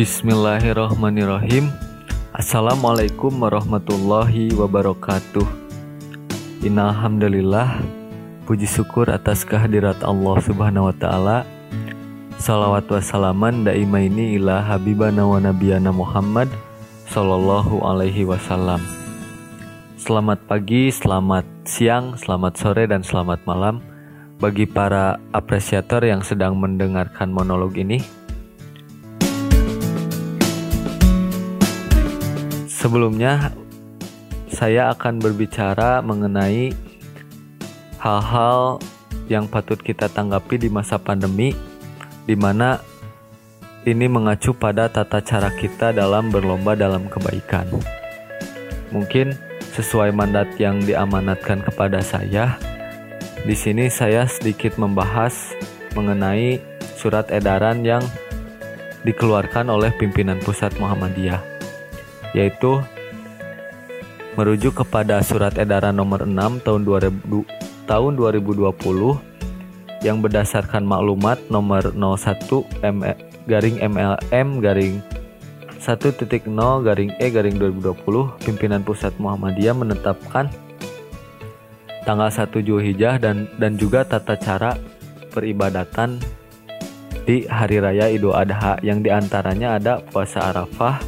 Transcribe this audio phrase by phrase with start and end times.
[0.00, 1.68] Bismillahirrahmanirrahim.
[2.32, 5.44] Assalamualaikum warahmatullahi wabarakatuh.
[6.64, 7.84] Innalhamdulillah
[8.48, 11.38] Puji syukur atas kehadirat Allah subhanahu wa ta'ala.
[12.40, 16.48] Salawat wassalaman daimaini ila habibana wa nabiyana Muhammad
[17.04, 18.80] Sallallahu alaihi wasallam.
[20.00, 23.84] Selamat pagi, selamat siang, selamat sore, dan selamat malam
[24.40, 28.00] Bagi para apresiator yang sedang mendengarkan monolog ini
[32.80, 33.52] Sebelumnya,
[34.48, 36.72] saya akan berbicara mengenai
[38.00, 38.80] hal-hal
[39.28, 41.52] yang patut kita tanggapi di masa pandemi,
[42.24, 42.80] di mana
[43.84, 47.68] ini mengacu pada tata cara kita dalam berlomba dalam kebaikan.
[48.96, 49.36] Mungkin
[49.76, 52.56] sesuai mandat yang diamanatkan kepada saya,
[53.44, 55.52] di sini saya sedikit membahas
[55.92, 56.64] mengenai
[56.96, 58.00] surat edaran yang
[59.04, 61.49] dikeluarkan oleh pimpinan pusat Muhammadiyah
[62.36, 62.82] yaitu
[64.38, 68.70] merujuk kepada surat edaran nomor 6 tahun 2000 tahun 2020
[70.06, 73.02] yang berdasarkan maklumat nomor 01 M
[73.44, 75.02] garing MLM garing
[75.80, 76.46] 1.0
[76.86, 80.48] garing E garing 2020 pimpinan pusat Muhammadiyah menetapkan
[82.04, 84.76] tanggal 1 Zulhijjah dan dan juga tata cara
[85.32, 86.20] peribadatan
[87.24, 90.98] di hari raya Idul Adha yang di antaranya ada puasa Arafah,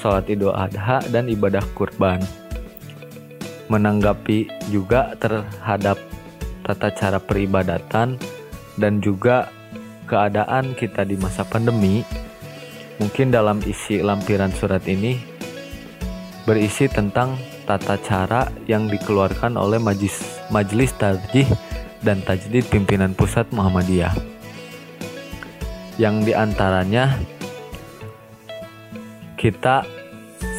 [0.00, 2.24] sholat idul adha, dan ibadah kurban.
[3.68, 6.00] Menanggapi juga terhadap
[6.64, 8.16] tata cara peribadatan
[8.80, 9.52] dan juga
[10.08, 12.02] keadaan kita di masa pandemi,
[12.98, 15.20] mungkin dalam isi lampiran surat ini
[16.48, 17.36] berisi tentang
[17.68, 21.46] tata cara yang dikeluarkan oleh Majlis, Majlis Tarjih
[22.02, 24.10] dan Tajdid Pimpinan Pusat Muhammadiyah.
[26.00, 27.14] Yang di antaranya
[29.40, 29.88] kita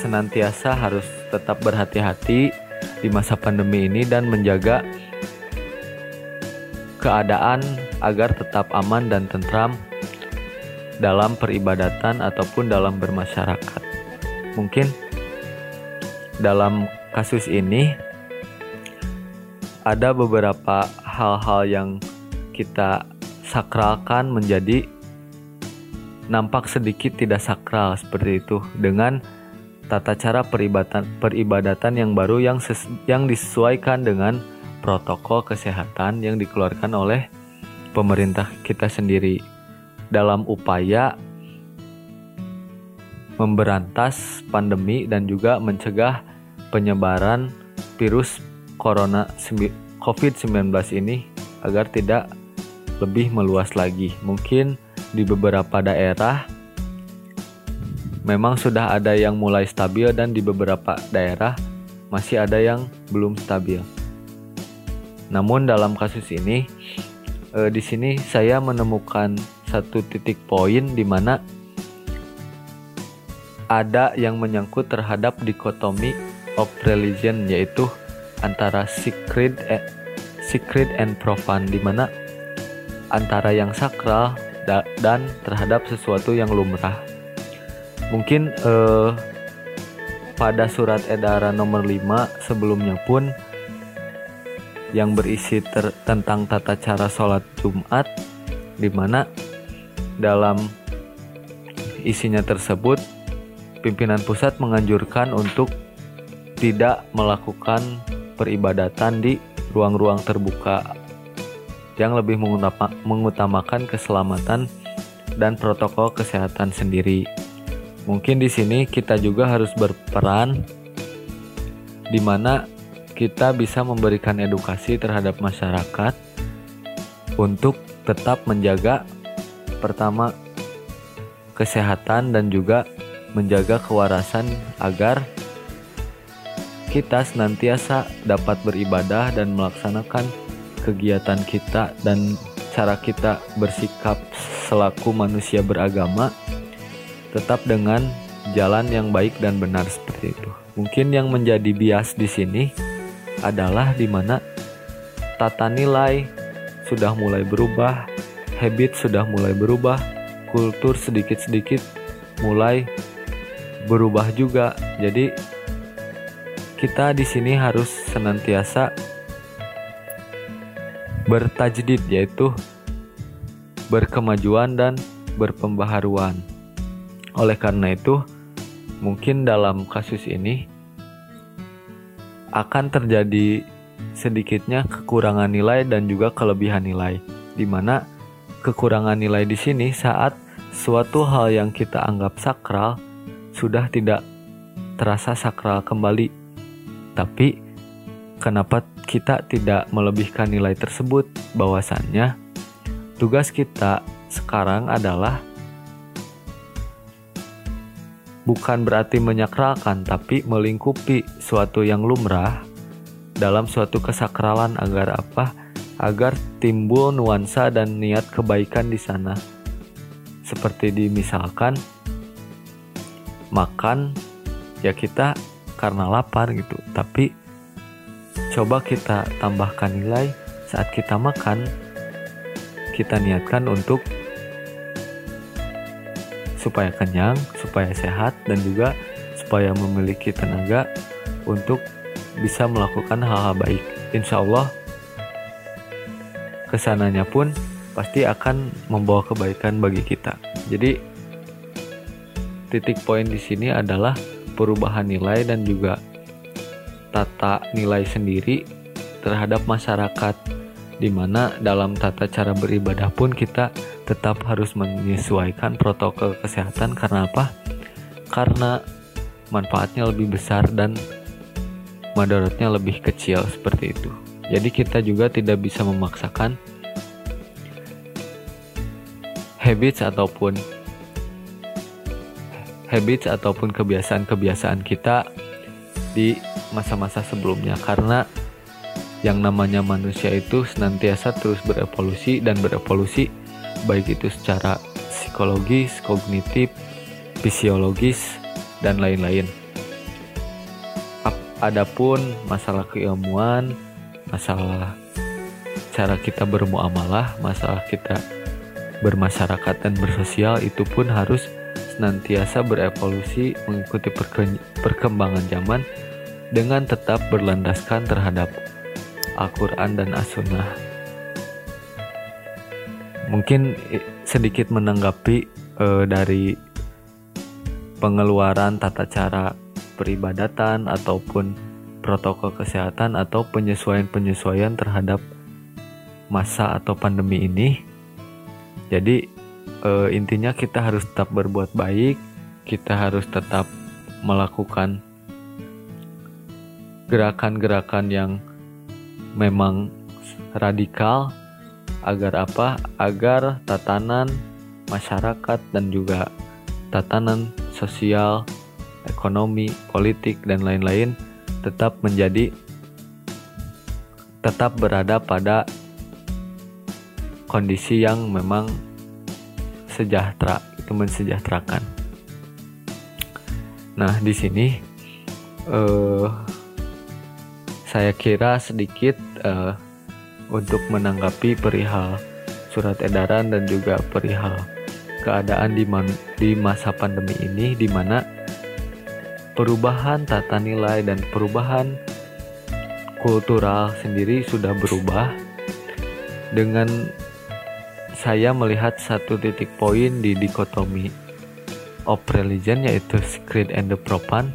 [0.02, 2.50] senantiasa harus tetap berhati-hati
[2.97, 4.81] di masa pandemi ini dan menjaga
[6.97, 7.62] keadaan
[8.02, 9.78] agar tetap aman dan tentram
[10.97, 13.81] dalam peribadatan ataupun dalam bermasyarakat.
[14.58, 14.90] Mungkin
[16.42, 17.94] dalam kasus ini
[19.86, 21.90] ada beberapa hal-hal yang
[22.50, 23.06] kita
[23.46, 24.90] sakralkan menjadi
[26.31, 29.19] nampak sedikit tidak sakral seperti itu dengan
[29.92, 34.40] tata cara peribadatan peribadatan yang baru yang ses, yang disesuaikan dengan
[34.80, 37.28] protokol kesehatan yang dikeluarkan oleh
[37.92, 39.44] pemerintah kita sendiri
[40.08, 41.19] dalam upaya
[43.36, 46.24] memberantas pandemi dan juga mencegah
[46.72, 47.52] penyebaran
[48.00, 48.40] virus
[48.80, 49.28] corona
[50.00, 51.28] COVID-19 ini
[51.68, 52.31] agar tidak
[53.03, 54.13] lebih meluas lagi.
[54.24, 54.78] Mungkin
[55.12, 56.48] di beberapa daerah
[58.24, 61.58] memang sudah ada yang mulai stabil dan di beberapa daerah
[62.14, 63.82] masih ada yang belum stabil.
[65.32, 66.68] Namun dalam kasus ini
[67.56, 69.36] eh, di sini saya menemukan
[69.72, 71.40] satu titik poin di mana
[73.72, 76.12] ada yang menyangkut terhadap dikotomi
[76.60, 77.88] of religion yaitu
[78.44, 79.80] antara secret eh,
[80.44, 82.12] secret and profane di mana
[83.16, 84.36] antara yang sakral
[84.68, 86.98] dan terhadap sesuatu yang lumrah.
[88.12, 89.10] Mungkin eh,
[90.36, 92.02] pada surat edaran nomor 5
[92.42, 93.30] sebelumnya pun
[94.92, 95.64] yang berisi
[96.04, 98.04] tentang tata cara sholat Jumat
[98.76, 99.24] di mana
[100.20, 100.60] dalam
[102.04, 103.00] isinya tersebut
[103.80, 105.72] pimpinan pusat menganjurkan untuk
[106.60, 107.82] tidak melakukan
[108.36, 109.38] peribadatan di
[109.74, 111.00] ruang-ruang terbuka
[112.01, 112.41] yang lebih
[113.06, 114.66] mengutamakan keselamatan
[115.38, 117.29] dan protokol kesehatan sendiri.
[118.09, 120.66] Mungkin di sini kita juga harus berperan
[122.09, 122.66] di mana
[123.13, 126.18] kita bisa memberikan edukasi terhadap masyarakat
[127.38, 129.06] untuk tetap menjaga
[129.77, 130.33] pertama
[131.54, 132.89] kesehatan dan juga
[133.38, 134.50] menjaga kewarasan
[134.81, 135.21] agar
[136.89, 140.25] kita senantiasa dapat beribadah dan melaksanakan
[140.81, 142.36] kegiatan kita dan
[142.74, 144.18] cara kita bersikap
[144.68, 146.31] selaku manusia beragama
[147.31, 148.04] tetap dengan
[148.57, 150.50] jalan yang baik dan benar seperti itu.
[150.75, 152.63] Mungkin yang menjadi bias di sini
[153.44, 154.39] adalah di mana
[155.39, 156.28] tata nilai
[156.88, 158.07] sudah mulai berubah,
[158.60, 160.00] habit sudah mulai berubah,
[160.51, 161.80] kultur sedikit-sedikit
[162.44, 162.83] mulai
[163.88, 164.75] berubah juga.
[165.00, 165.31] Jadi
[166.75, 168.92] kita di sini harus senantiasa
[171.27, 172.53] bertajdid yaitu
[173.91, 174.94] berkemajuan dan
[175.35, 176.38] berpembaharuan.
[177.35, 178.23] Oleh karena itu,
[179.03, 180.68] mungkin dalam kasus ini
[182.51, 183.63] akan terjadi
[184.15, 187.19] sedikitnya kekurangan nilai dan juga kelebihan nilai,
[187.56, 188.03] di mana
[188.62, 190.35] kekurangan nilai di sini saat
[190.75, 193.00] suatu hal yang kita anggap sakral
[193.56, 194.23] sudah tidak
[195.00, 196.31] terasa sakral kembali.
[197.15, 197.59] Tapi
[198.39, 201.28] kenapa kita tidak melebihkan nilai tersebut?
[201.52, 202.40] Bahwasannya
[203.19, 204.00] tugas kita
[204.31, 205.44] sekarang adalah
[208.48, 212.63] bukan berarti menyakralkan, tapi melingkupi suatu yang lumrah
[213.36, 215.52] dalam suatu kesakralan agar apa?
[216.00, 216.34] Agar
[216.64, 219.36] timbul nuansa dan niat kebaikan di sana.
[220.42, 221.75] Seperti dimisalkan
[223.52, 224.16] makan
[224.81, 225.36] ya kita
[225.75, 227.41] karena lapar gitu, tapi
[228.51, 230.36] coba kita tambahkan nilai
[230.68, 231.63] saat kita makan
[232.92, 234.03] kita niatkan untuk
[236.62, 238.94] supaya kenyang, supaya sehat, dan juga
[239.33, 240.86] supaya memiliki tenaga
[241.50, 241.81] untuk
[242.38, 243.81] bisa melakukan hal-hal baik.
[244.13, 244.69] Insya Allah,
[246.69, 247.50] ke sananya pun
[247.97, 250.38] pasti akan membawa kebaikan bagi kita.
[250.69, 251.01] Jadi,
[252.69, 254.13] titik poin di sini adalah
[254.54, 255.97] perubahan nilai dan juga
[257.12, 258.66] tata nilai sendiri
[259.22, 260.36] terhadap masyarakat,
[260.98, 263.69] di mana dalam tata cara beribadah pun kita
[264.10, 267.54] tetap harus menyesuaikan protokol kesehatan karena apa?
[268.31, 268.81] Karena
[269.52, 270.96] manfaatnya lebih besar dan
[272.16, 274.10] madaratnya lebih kecil seperti itu.
[274.52, 276.60] Jadi kita juga tidak bisa memaksakan
[279.62, 280.57] habits ataupun
[282.92, 285.24] habits ataupun kebiasaan-kebiasaan kita
[286.12, 286.36] di
[286.71, 288.27] masa-masa sebelumnya karena
[289.21, 293.29] yang namanya manusia itu senantiasa terus berevolusi dan berevolusi
[293.85, 294.77] baik itu secara
[295.12, 296.73] psikologis, kognitif,
[297.41, 298.38] fisiologis,
[298.81, 299.45] dan lain-lain.
[301.62, 302.18] Adapun
[302.50, 303.77] masalah keilmuan,
[304.33, 304.97] masalah
[305.94, 308.18] cara kita bermuamalah, masalah kita
[309.06, 311.45] bermasyarakat dan bersosial itu pun harus
[311.94, 314.09] senantiasa berevolusi mengikuti
[314.81, 315.85] perkembangan zaman
[316.51, 318.51] dengan tetap berlandaskan terhadap
[319.39, 320.92] Al-Quran dan As-Sunnah
[323.31, 323.80] mungkin
[324.27, 325.48] sedikit menanggapi
[325.80, 326.59] uh, dari
[328.03, 329.56] pengeluaran tata cara
[329.95, 331.56] peribadatan ataupun
[332.03, 335.24] protokol kesehatan atau penyesuaian-penyesuaian terhadap
[336.27, 337.80] masa atau pandemi ini.
[338.92, 339.30] Jadi
[339.88, 342.19] uh, intinya kita harus tetap berbuat baik,
[342.68, 343.63] kita harus tetap
[344.27, 345.00] melakukan
[347.12, 348.31] gerakan-gerakan yang
[349.36, 349.92] memang
[350.56, 351.28] radikal
[352.08, 352.80] agar apa?
[352.96, 354.31] Agar tatanan
[354.88, 356.31] masyarakat dan juga
[356.88, 358.48] tatanan sosial,
[359.12, 361.12] ekonomi, politik dan lain-lain
[361.60, 362.50] tetap menjadi
[364.42, 365.68] tetap berada pada
[367.46, 368.66] kondisi yang memang
[369.92, 371.84] sejahtera, itu mensejahterakan.
[374.00, 374.81] Nah, di sini
[375.68, 376.25] uh,
[377.92, 379.76] saya kira sedikit uh,
[380.48, 382.16] untuk menanggapi perihal
[382.71, 384.56] surat edaran dan juga perihal
[385.28, 386.07] keadaan di, man,
[386.40, 388.24] di masa pandemi ini di mana
[389.60, 392.00] perubahan tata nilai dan perubahan
[393.19, 395.36] kultural sendiri sudah berubah.
[396.56, 396.88] Dengan
[398.16, 401.12] saya melihat satu titik poin di dikotomi
[402.07, 404.52] of religion yaitu secret and the propan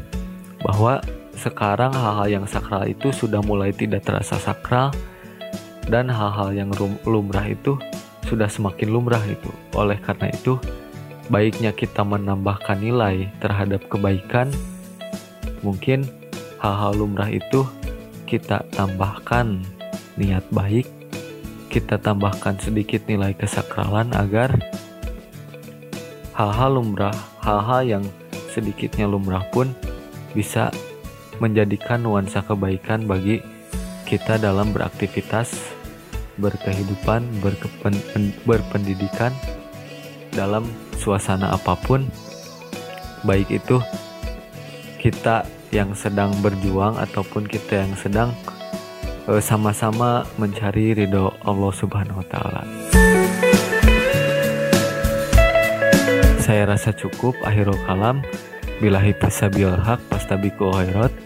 [0.64, 1.04] bahwa
[1.36, 4.90] sekarang hal-hal yang sakral itu sudah mulai tidak terasa sakral
[5.86, 6.72] dan hal-hal yang
[7.06, 7.78] lumrah itu
[8.26, 9.52] sudah semakin lumrah itu.
[9.78, 10.58] Oleh karena itu,
[11.30, 14.50] baiknya kita menambahkan nilai terhadap kebaikan.
[15.62, 16.08] Mungkin
[16.58, 17.62] hal-hal lumrah itu
[18.26, 19.62] kita tambahkan
[20.18, 20.90] niat baik,
[21.70, 24.50] kita tambahkan sedikit nilai kesakralan agar
[26.34, 27.14] hal-hal lumrah,
[27.44, 28.04] hal-hal yang
[28.50, 29.70] sedikitnya lumrah pun
[30.34, 30.68] bisa
[31.38, 33.42] menjadikan nuansa kebaikan bagi
[34.06, 35.76] kita dalam beraktivitas
[36.36, 37.96] berkehidupan, berkepen,
[38.44, 39.32] berpendidikan
[40.36, 40.68] dalam
[41.00, 42.04] suasana apa pun,
[43.24, 43.80] baik itu
[45.00, 48.30] kita yang sedang berjuang ataupun kita yang sedang
[49.28, 52.62] eh, sama-sama mencari ridho Allah Subhanahu wa taala.
[56.46, 58.22] Saya rasa cukup akhirul kalam
[58.78, 61.25] bilahi fisabil haq pastabiqul khairat.